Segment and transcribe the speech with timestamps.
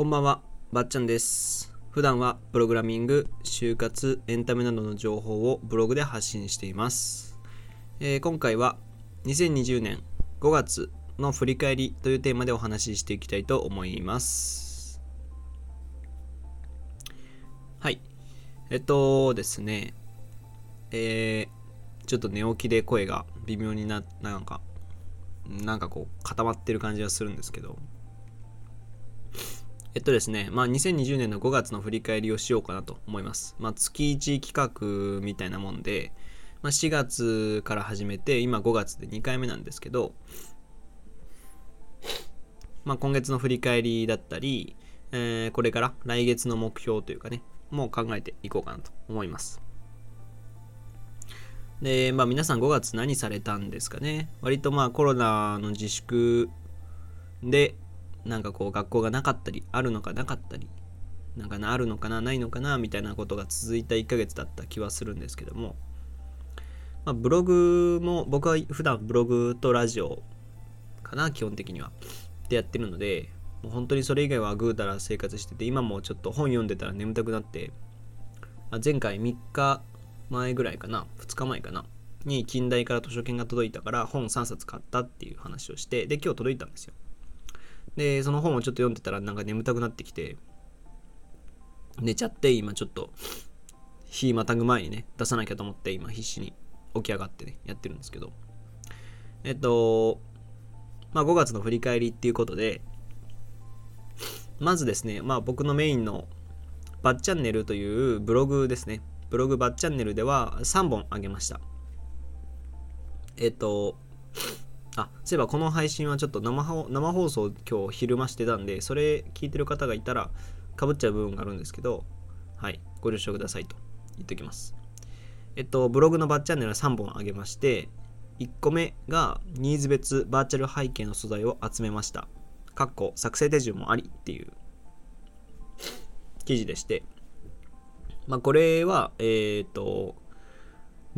[0.00, 0.40] こんばんは、
[0.72, 1.74] ばっちゃんです。
[1.90, 7.38] 普段はプログラミング、就活、エンタメなどの情報をブログで発信しています。
[8.00, 8.78] えー今回は
[9.26, 10.02] 2020年
[10.40, 15.02] 5月の振り返りというテーマでお話ししていきたいと思います。
[17.78, 18.00] はい。
[18.70, 19.92] えっとですね、
[20.92, 24.62] えーちょっと寝起きで声が微妙にな、なんか、
[25.46, 27.76] なんかこう固まってる感じがするんですけど、
[29.92, 33.56] えっとですね、まあ、2020年の5月の振り返りをしようかなと思います。
[33.58, 36.12] まあ、月1企画みたいなもんで、
[36.62, 40.12] まあ、4月から始めて、今5月で2回目なんですけど、
[42.84, 44.76] まあ、今月の振り返りだったり、
[45.10, 49.60] えーこれから来月の目標というかね、もう考えていこうかなと思います。
[51.82, 54.28] で、まあ皆さん5月何されたんですかね？
[54.40, 56.48] 割とまあコロナの自粛
[57.42, 57.74] で、
[58.24, 60.68] なんかこう学校がなかったり、あるのかなかったり、
[61.36, 65.76] なんかなあるのかなないのかなみたいなことが続いた1ヶ月だった気はするんですけども、
[67.04, 70.22] まあ、ブログも僕は普段ブログとラジオ
[71.02, 71.92] かな基本的には。
[72.48, 73.30] でやってるので
[73.62, 77.72] もう本当にそれ以外はぐうたら生活してて今もちょっと本読んでたら眠たくなって、
[78.70, 79.82] まあ、前回3日
[80.30, 81.84] 前ぐらいかな2日前かな
[82.24, 86.94] に近代から図書券が届いたから本3冊買ったっていう話をしてで今日届いたんですよ。
[87.96, 90.36] でその本をちょっと読んでたらなんか眠たくなってきて
[92.00, 93.10] 寝ちゃって今ちょっと
[94.06, 96.52] 日またぐ前にね出さなきゃと思って今必死に
[96.94, 98.32] 起き上がってねやってるんですけど。
[99.44, 100.20] えっと
[101.12, 102.82] まあ5月の振り返りっていうことで
[104.58, 106.28] まずですねまあ僕のメインの
[107.02, 109.00] バッチャンネルというブログですね。
[109.30, 111.60] ブログバッチャンネルでは3本あげました。
[113.36, 113.96] えっと
[114.96, 120.30] あそういえばこの配信はちょっと生放生放送今日昼間してたんでそれ聞いてる方がいたら
[120.76, 122.04] かぶっちゃう部分があるんですけど
[122.56, 123.76] はいご了承くださいと
[124.16, 124.74] 言っておきます。
[125.56, 127.88] えっとブログのバッチャンネルは3本あげまして
[128.38, 132.28] 1個目がニーズ別バーチャル背景の素材を集めました。
[132.74, 134.52] かっこ作成手順もありっていう
[136.44, 137.02] 記事でして。
[138.26, 140.14] まあこれはえっ、と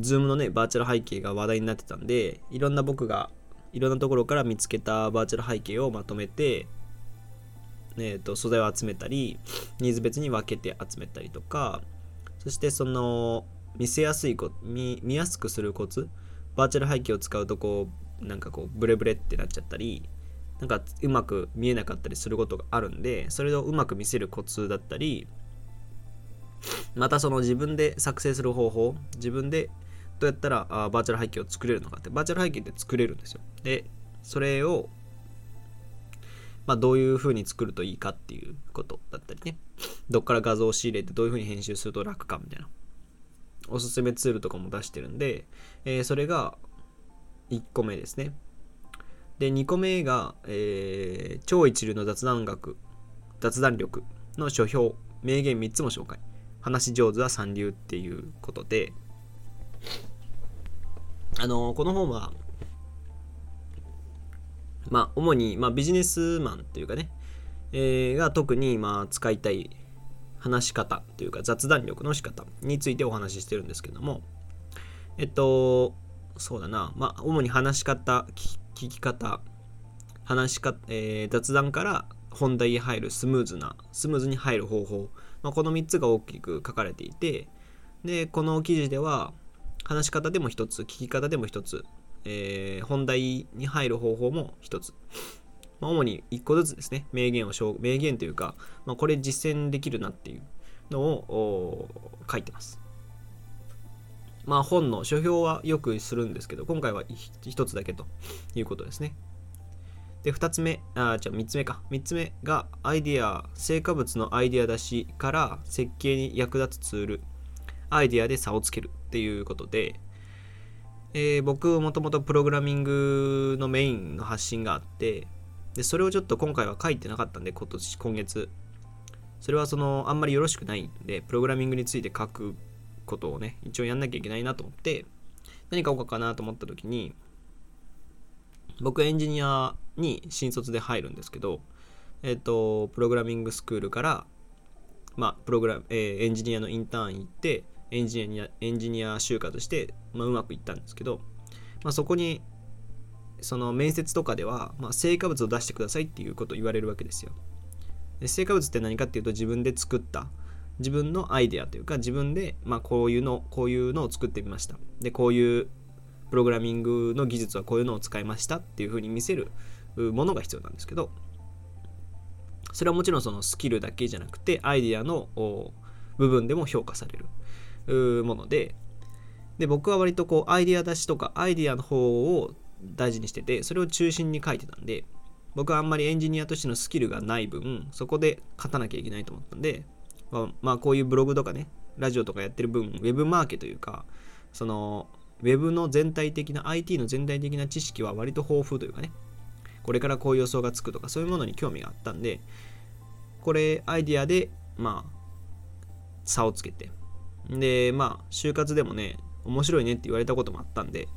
[0.00, 3.30] Zoom のねバーチャル背景が話題になってたんでいろんな僕が
[3.72, 6.66] いろんなところから見つけたバーチャル背景をまとめて、
[7.96, 9.38] えー、と素材を集めたり
[9.80, 11.82] ニーズ別に分けて集めたりとか
[12.38, 13.44] そしてその
[13.78, 16.08] 見せやすい見見やすくするコツ
[16.54, 17.88] バーチャル背景を使うとこ
[18.20, 20.08] うなんかこうブレブレってなっちゃったり
[20.60, 25.26] なんかうまく見えなかったりすることがあるんでそれをうまく見せるコツだったり
[26.94, 29.70] またその自分で作成する方法自分で
[30.26, 33.40] うやったらあバーチャル背景を作れるのかってバーチャル背景って作れるんですよ。
[33.62, 33.84] で
[34.22, 34.88] それを
[36.66, 39.58] まあどういう風に作るといいかっていうことだったりね。
[40.10, 42.68] どっから画像を仕入れてどういう風に編集すると楽かみたいな。
[43.68, 45.44] おすすめツールとかも出してるんで、
[45.84, 46.56] えーそれが
[47.50, 48.32] 1個目ですね。
[49.38, 52.76] で2個目が、えー超一流の雑談学
[53.40, 54.04] 雑談力
[54.38, 54.94] の書評。
[55.22, 56.18] 名言3つも紹介。
[56.60, 58.92] 話し上手は三流っていうことで
[61.38, 62.32] あのこの本は
[64.90, 67.10] まあ主に、まあ、ビジネスマンというかね、
[67.72, 69.70] えーが特にまあ使いたい
[70.38, 74.22] 話し方というか雑談力の仕方についてお話ししてるんですけども
[75.18, 75.94] えっと
[76.36, 79.40] そうだなまあ主に話し方聞聞き方
[80.24, 85.08] 話し方、えー雑談から本題へ入るスムーズなスムーズに入る方法、
[85.42, 87.48] まあ、この3つが大きく書かれていて
[88.04, 89.32] でこの記事では
[89.84, 91.84] 話し方でも一つ聞き方でも一つ、
[92.24, 94.92] えー本題に入る方法も一つ、
[95.80, 97.06] まあ、主に一個ずつですね。
[97.12, 98.54] 名言を名言というか、
[98.86, 100.42] まあ、これ実践できるなっていう
[100.90, 101.88] のを
[102.30, 102.80] 書いてます。
[104.44, 107.04] まあ本の書評はよくするんですけど今回は
[107.42, 108.06] 一つだけと
[108.54, 109.14] いうことですね。
[110.22, 111.82] で2つ目あじゃあ3つ目か。
[111.90, 117.20] 3つ目がアイディア成果物のアイディア出しから設計に役立つツール。
[117.90, 118.90] アイディアで差をつける。
[119.12, 120.00] っていうことで、
[121.12, 125.26] えー僕もともとプログラミングのメインの発信があって
[125.74, 128.48] でそれをちょっと今回は書いてなかったんで今年今月。
[129.40, 132.54] それはそのあんまりよろしくないんでプログラミングについて書く
[133.06, 135.04] ことをね一応やんなきゃいけないなと思って
[135.68, 137.12] 何書こうかなと思った時に
[138.80, 141.60] 僕エンジニアに新卒で入るんですけど
[142.22, 144.26] えっ、とプログラミングスクールから
[145.16, 151.20] まあプログラム、えーエンジニアのインターン行ってエンジニアエンジニア就活して、まあ、うまくいったんですけど、
[151.84, 152.42] まあ、そこに
[153.42, 157.32] その面接とかでは、まあ、成果物を出してくださいっていうことを言われるわけですよ。
[158.20, 160.28] で成果物って何かっていうと自分で作った
[160.78, 165.68] 自分のアイデアというか自分で、まあ、こういうのこういうのを作ってみましたでこういう
[166.30, 169.50] プログラミングの技術はこういうのを使いましたっていうふうに見せる
[169.96, 171.10] ものが必要なんですけど
[172.72, 175.28] それはもちろんそのスキルだけじゃなくてアイデアの
[176.16, 177.26] 部分でも評価される
[177.86, 178.74] もので
[179.58, 185.04] で僕は割とこうアイデア出しとかアイデアの方を大事にしててそれを中心に書いてたんで
[185.54, 189.84] 僕はあんまりエンジニアとしてのスキルがない分そこで勝たなきゃいけないと思ったんで
[190.30, 191.68] まあ、まあ、こういうブログとかね
[191.98, 194.04] ラジオとかやってる分ウェブマーケというか
[194.52, 195.08] その
[195.42, 199.12] ウェブの全体的な IT の全体的な知識は割と豊富というかね
[199.82, 202.40] これからこういう予想がつくとかそういうものに興味があったんで
[203.40, 205.22] これアイディアでまあ
[206.24, 206.90] 差をつけて
[207.48, 211.08] でまあ就活でもね面白いねって言われたこともあったんで、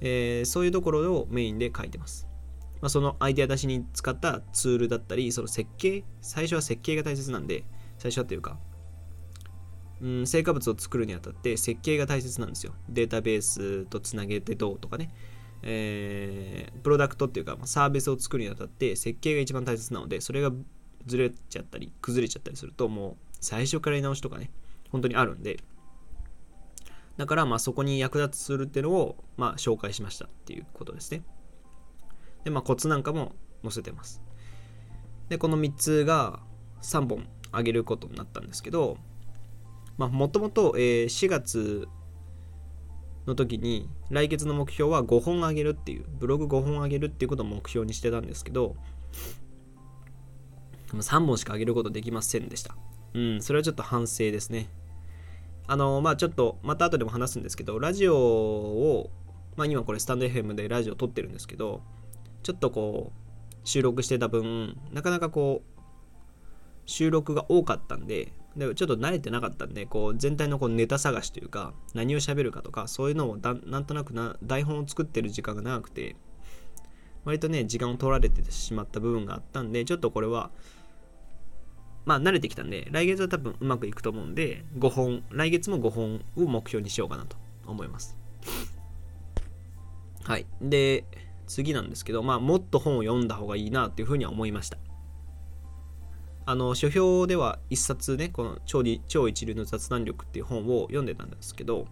[0.00, 2.26] えー、そういうところをメインで書いてます、
[2.80, 7.64] まあ、そのアイデア出しに使ったツールだったりその設計最初は設計が大切なんで
[7.98, 8.58] 最初はというか
[10.00, 12.74] うん、成果物を作るにあたって設計が大切なんですよ。
[12.88, 15.10] データベースとつなげてどうとかね。
[15.62, 20.52] えー、プロダクトっていうかまサービスを作るにあたって設計が一番大切なのでそれが
[21.06, 24.50] ずれちゃったり崩れちゃったりするともう最初からやり直しとかね
[24.90, 25.58] 本当にあるんで。
[27.16, 31.22] だからまあそこに役立つするっていうのをまあ紹介しましたっていうことですね。
[32.44, 34.22] でまあコツなんかも載せてます。
[35.28, 36.40] でこの3つが
[36.82, 38.98] 3本あげることになったんですけど
[39.98, 41.88] まあ、もともと、4月
[43.26, 48.76] の時に来月の目標は5本あげるっていうブログ5本あげるっていうことを目標にしてたんですけど
[50.92, 52.76] 3本しかあげることできませんでした。
[53.16, 53.42] うん。
[53.42, 54.68] それはちょっと反省ですね。
[55.68, 59.10] あのまあちょっとまた後でも話すんですけどラジオを
[59.56, 61.82] まあ今これスタンド FM でラジオ撮ってるんですけど
[62.42, 65.80] ちょっとこう収録してた分なかなかこう
[66.86, 76.14] 収録が多かったんででちょっと慣れてなかったんでこう全体のこうネタ探しというか何を喋るかとかそういうのをだなんとなくな台本を作ってる時間が長くて
[77.24, 80.50] 割とね時間を取られてしまった部分があったんでちょっとこれは
[82.06, 87.36] まあ慣れてきたんで来月は多分うまくいくと思うんで5本来月も5本を目標にしようかなと
[87.66, 88.16] 思います。
[90.24, 90.46] はい。
[90.62, 91.04] で
[91.46, 94.78] 次なんですけどまあもっと本を読んだ方がいいなっていうふうには思いました。
[96.48, 101.88] あの書評では一冊ねこの超超一流の雑談力っていう本を読んでたんですけど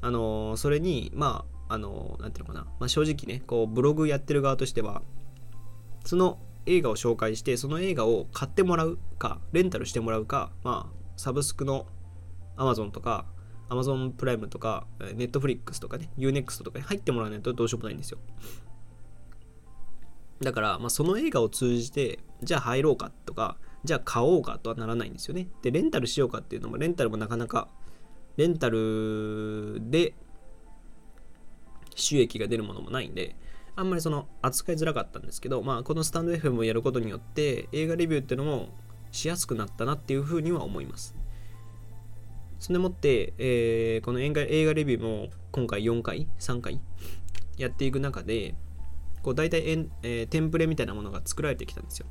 [0.00, 5.02] あの、それに、まあ、あの、なんていうのかな、まあ、正直ね、こう、ブログやってる側としては、
[6.04, 11.86] その映画を紹介して、その映画を買ってもらうか、レンタルしてもらうか、まあ、サブスクの
[12.56, 13.26] Amazon とか、
[13.68, 18.18] Amazon プライムとか、Netflix とかね、Unext とかに入ってもらわないとどうしようもないんですよ。
[20.40, 25.48] だから、まあ、その映画を通じて、じゃあ入ろうかとか、じゃあ買おうかとはならないんですよね。
[25.62, 27.68] で、レンタルしようかっていうのも、レンタルもなかなか、
[28.38, 30.14] レンタルで
[31.96, 33.34] 収益が出るものもないんで、
[33.74, 38.68] あんまりその扱いづらかったんですけど、まあ、このスタンド FM をやることによって、映画レビューっていうのも
[39.10, 41.16] しやすくなったなっていうふうには思います。
[42.60, 46.80] そんでもって、えー、この映画映画レビューも今回4回、3回
[47.56, 48.54] やっていく中で、
[49.22, 52.06] こう大体えん、えー、テンプレみたいなものが作られてきたんですよ。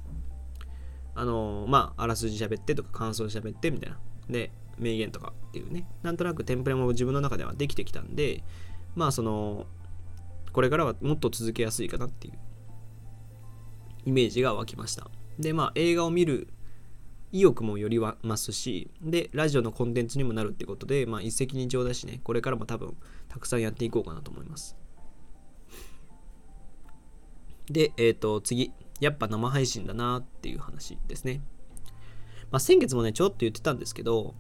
[1.15, 3.98] あのー、まあ、あらすじ喋ってとか感想喋ってみたいな。
[4.29, 8.43] で、名言とかっていうね、なんとなくテンプレも自分の中ではできてきたんで、
[8.96, 9.67] まあ、その、
[10.53, 12.34] これからはもっと続けやすいかなっていう
[14.05, 15.10] イメージが湧きました。
[15.38, 16.48] で、まあ、映画を見る
[17.31, 22.96] 意欲もよりはますし、で、ラジオのコンテンツにもなるってことで、まあ、一石二鳥だしね、これからも多分、
[23.27, 24.77] たくさんやっていこうかなと思います。
[27.69, 31.41] で、えっ、ー、と、次、やっぱ生配信だなっていう話ですね。
[32.50, 34.36] まあ、先月もね、ちょっと言ってたんですけど、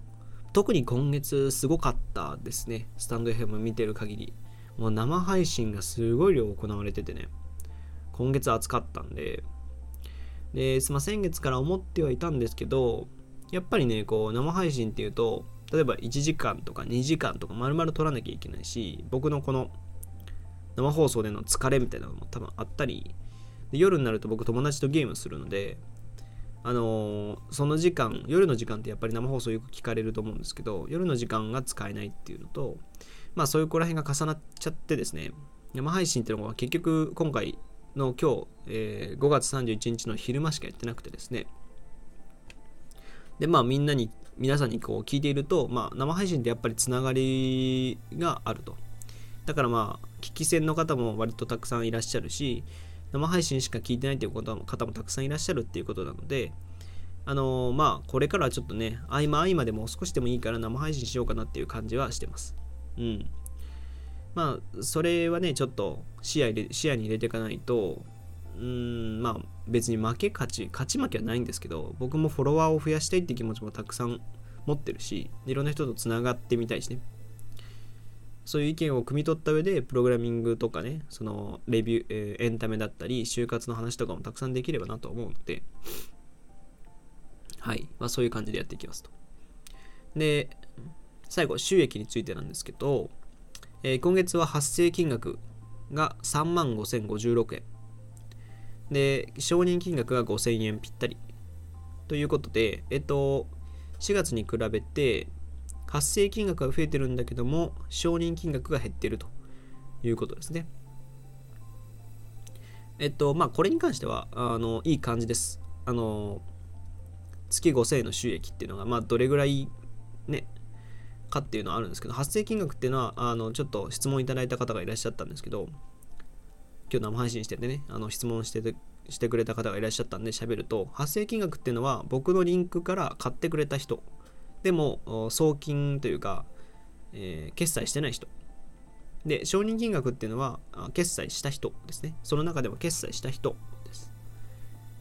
[0.53, 2.87] 特に今月すごかったですね。
[2.97, 4.33] スタンド FM 見てる限り。
[4.77, 7.27] もう生配信がすごい量行われててね、
[8.11, 9.43] 今月暑かったんで、
[10.53, 13.07] で、まあ、先月から思ってはいたんですけど、
[13.51, 19.69] やっぱりね、こう、生配信っていうと、例えば1時間とか2時間とか丸々撮らなきゃいけないし、僕のこの
[20.75, 23.15] 生放送での疲れみたいなのも多分あったり、
[23.71, 25.77] で夜になると僕友達とゲームするので、
[26.67, 32.75] あの、その時間夜の時間ってやっぱり生放送よく聞かれると思うんですけど夜の時間が使えないっていうのと
[33.35, 35.31] まあそういうこら辺が重なっちゃってですね
[35.73, 37.57] 生配信っていうのは結局今回
[37.95, 41.47] の今日、えー、5月31日の昼間しかやってなくてですね
[43.39, 48.75] でまあみんなに皆さんにこう聞いていると、まあ、生配信ってやっぱりつながりがあると。
[49.45, 52.65] だからまあ聞き戦の方も割とたくさんいらっしゃるし
[53.17, 56.51] 生配信しか聞いてないという方もたくさんいらっしゃるっていうことなので
[57.25, 62.55] あのー、まあこれからはちょっとね合間合間でも少しでもいいから生配信しようかなっていう感じはしてます。
[62.97, 63.29] うん。
[64.33, 68.05] まあそれはねちょっと視野視野に入れていかないと
[68.57, 74.21] うんまあ別に負け勝ち勝ち負けはないんですけど僕もフォロワーを増やしたいって気持ちもたくさん
[74.65, 76.99] 持ってるしいろんな人とつながってみたいしね。
[78.47, 85.63] そういう意見を汲み取った上でプログラミングとかねそのレビュー、えー、エンタメだったり就活の話とかもたくさんできればなと思うので。
[87.59, 89.09] はい、まあ、そういう感じでやっていきますと。
[90.15, 90.49] で
[91.27, 93.09] 最後収益についてなんですけど、
[93.83, 95.39] えー、今月は発生金額
[95.91, 97.63] が3万5056円
[98.89, 101.17] で承認金額が5000円ぴったり。
[102.07, 103.45] ということでえっと
[103.99, 105.27] 4月に比べて
[105.87, 109.27] 発生金額が増えてるんだけども承認金額が減ってると
[110.03, 110.67] いうことですね。
[112.99, 115.61] えっとまあこれに関してはあのいい感じです。
[115.85, 116.41] あの
[117.49, 119.69] 月5000円の収益っていうのがまあどれぐらい
[120.27, 120.47] ね
[121.29, 125.67] かっていうのはあるんですけど発生金額っていうのはあのちょっと質問いただいた方がいらっしゃったんですけど
[126.91, 128.75] 今日生配信しててねあの質問してて
[129.09, 134.03] してくれた方がいらっしゃったんで喋ると発生金額っていうのは僕のリンクから買ってくれた人
[134.67, 136.43] でも送金というか、
[137.13, 138.27] えー、決済してない人。
[139.25, 140.59] で承認金額っていうのは
[140.93, 142.15] 決済した人ですね。
[142.21, 143.55] その中でも決済した人
[143.85, 144.11] です。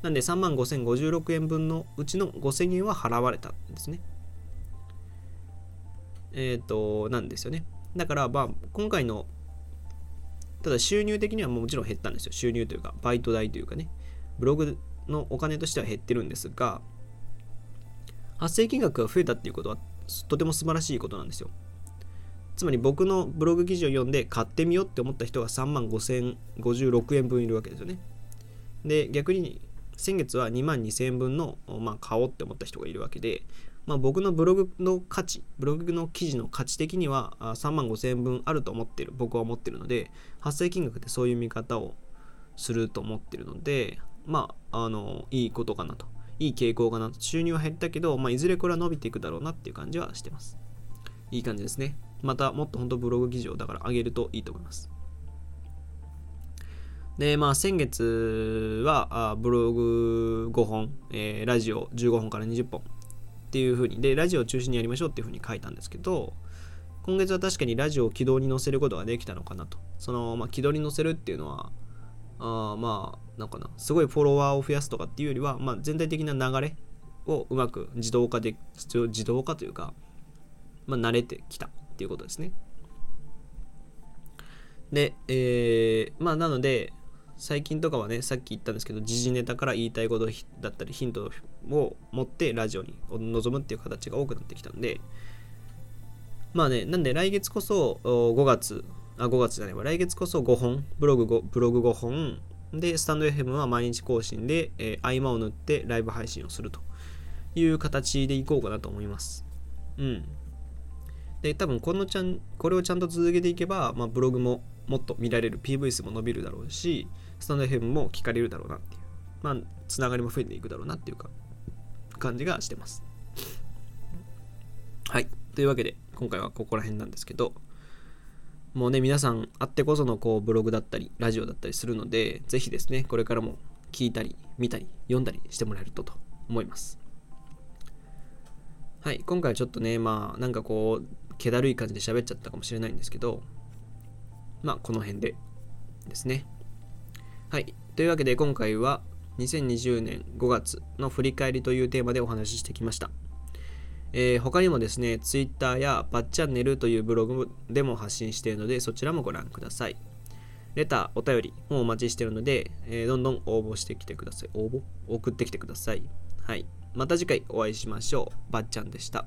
[0.03, 3.99] なんで3万5056円分のうちの5000円は払われたんですね。
[6.31, 7.65] えっ、ー、となんですよね。
[7.97, 9.27] だからまあ今回の
[10.63, 12.33] ただ収入的にはもちろん減ったんですよ。
[12.33, 13.89] 収入というかバイト代というかね。
[14.39, 16.81] ブログのお金としては減ってるんですが
[18.39, 19.79] 発生金額が増えたっていうことは
[20.29, 21.51] とても素晴らしいことなんですよ。
[22.57, 27.99] つまり僕のブログ記事を読んで買ってみようって思った人が3万5056円分いるわけですよね。
[28.85, 29.61] で、逆に
[29.97, 33.43] 先月は2万2000円分の、まあ、買おうって思った人がいるわけで、
[33.87, 41.95] まあ、僕のブログの価値、ブログの記事の価値的には3万5000円分あると思ってる、僕は思ってるので、発生金額ってそういう見方を
[42.57, 46.07] すると思ってるので、まあ、あの、いいことかなと。
[46.39, 47.21] いい傾向かなと。
[47.21, 50.59] 収入は減ったけど、まあ、いずれこれは伸びていくだろうなっていう感じはしてます。
[51.31, 51.97] いい感じですね。
[52.23, 54.91] またもっと本当ブログ記事をだから上げるといいと思います。
[57.19, 66.35] で、まあ先月はあブログ5本、えー、ラジオ15本から20本っていう風に、で、ラジオを中心にやりましょうっていう風に書いたんですけど、
[67.05, 69.79] 今月は確かにラジオを軌道に乗せることができたのかなと。
[69.97, 71.71] その、まあ、軌道に乗せるっていうのは、
[72.39, 76.77] あまあなんかなすごいフォロワーを増やすとかっていうよりは、まあ、全体的な流れ
[77.27, 78.57] をうまく自動化で
[78.93, 79.93] 自動化というか、
[80.87, 82.53] まあ、慣れてきたっていうことですね。
[84.93, 86.93] で、えー、まあなので
[87.37, 90.27] 最近とかはねさっき言ったんですけど時事ネタから言いたいこと
[90.61, 91.31] だったりヒント
[91.71, 95.01] を持ってラジオに臨むっていう形が多くなってきたんで
[96.55, 98.85] まあねなんで来月こそ5月
[99.19, 99.85] あ、5月じゃない。
[99.85, 102.39] 来月こそ5本、ブログ 5, ブログ5本、
[102.73, 106.81] で、スタンド FM は毎日更新で、えー、合間を縫ってライブ配信をすると
[107.55, 109.47] いう形でいこうかなと思います。
[109.99, 110.25] うん。
[111.43, 119.01] で、多分このちゃん、これをちゃんと続けていけば、まあ、ブログももっと見られる、PV 数も伸びるだろうし、スタンド FM も聞かれるだろうなっていう、
[119.43, 119.57] まあ、
[119.89, 121.31] つながりも増えていくだろうなっていうか、
[122.19, 123.03] 感じがしてます。
[125.09, 125.29] はい。
[125.55, 127.55] というわけで、今回はここら辺なんですけど、
[128.77, 133.57] もうね、皆さんあってこそのこうブログだったり、ラジオだったりするので、ぜひですね、これからも
[133.91, 136.13] 聞いたり、見たり、読んだりしてもらえるとと
[136.51, 136.99] 思います。
[139.01, 143.41] はい、今回はちょっとね、まあ、なんかこう、気だるい感じで喋っちゃったかもしれないんですけど、
[144.63, 145.35] まあ、この辺で
[146.07, 146.45] ですね。
[147.49, 149.01] はい、というわけで今回は
[149.39, 153.11] 2020年5月の振り返りというテーマでお話ししてきました。
[154.19, 159.97] えー、他にもですね、Twitter やバッチャンネルというブログでも発信しているので、そちらもご覧ください。
[160.75, 164.51] レター、お便りもお待ちしているので、えー、どんどん応募してきてください。
[164.55, 164.81] 応募？
[165.07, 166.03] 送ってきてください。
[166.43, 166.65] はい。
[166.95, 168.53] また次回お会いしましょう。
[168.53, 169.27] ばっちゃんでした。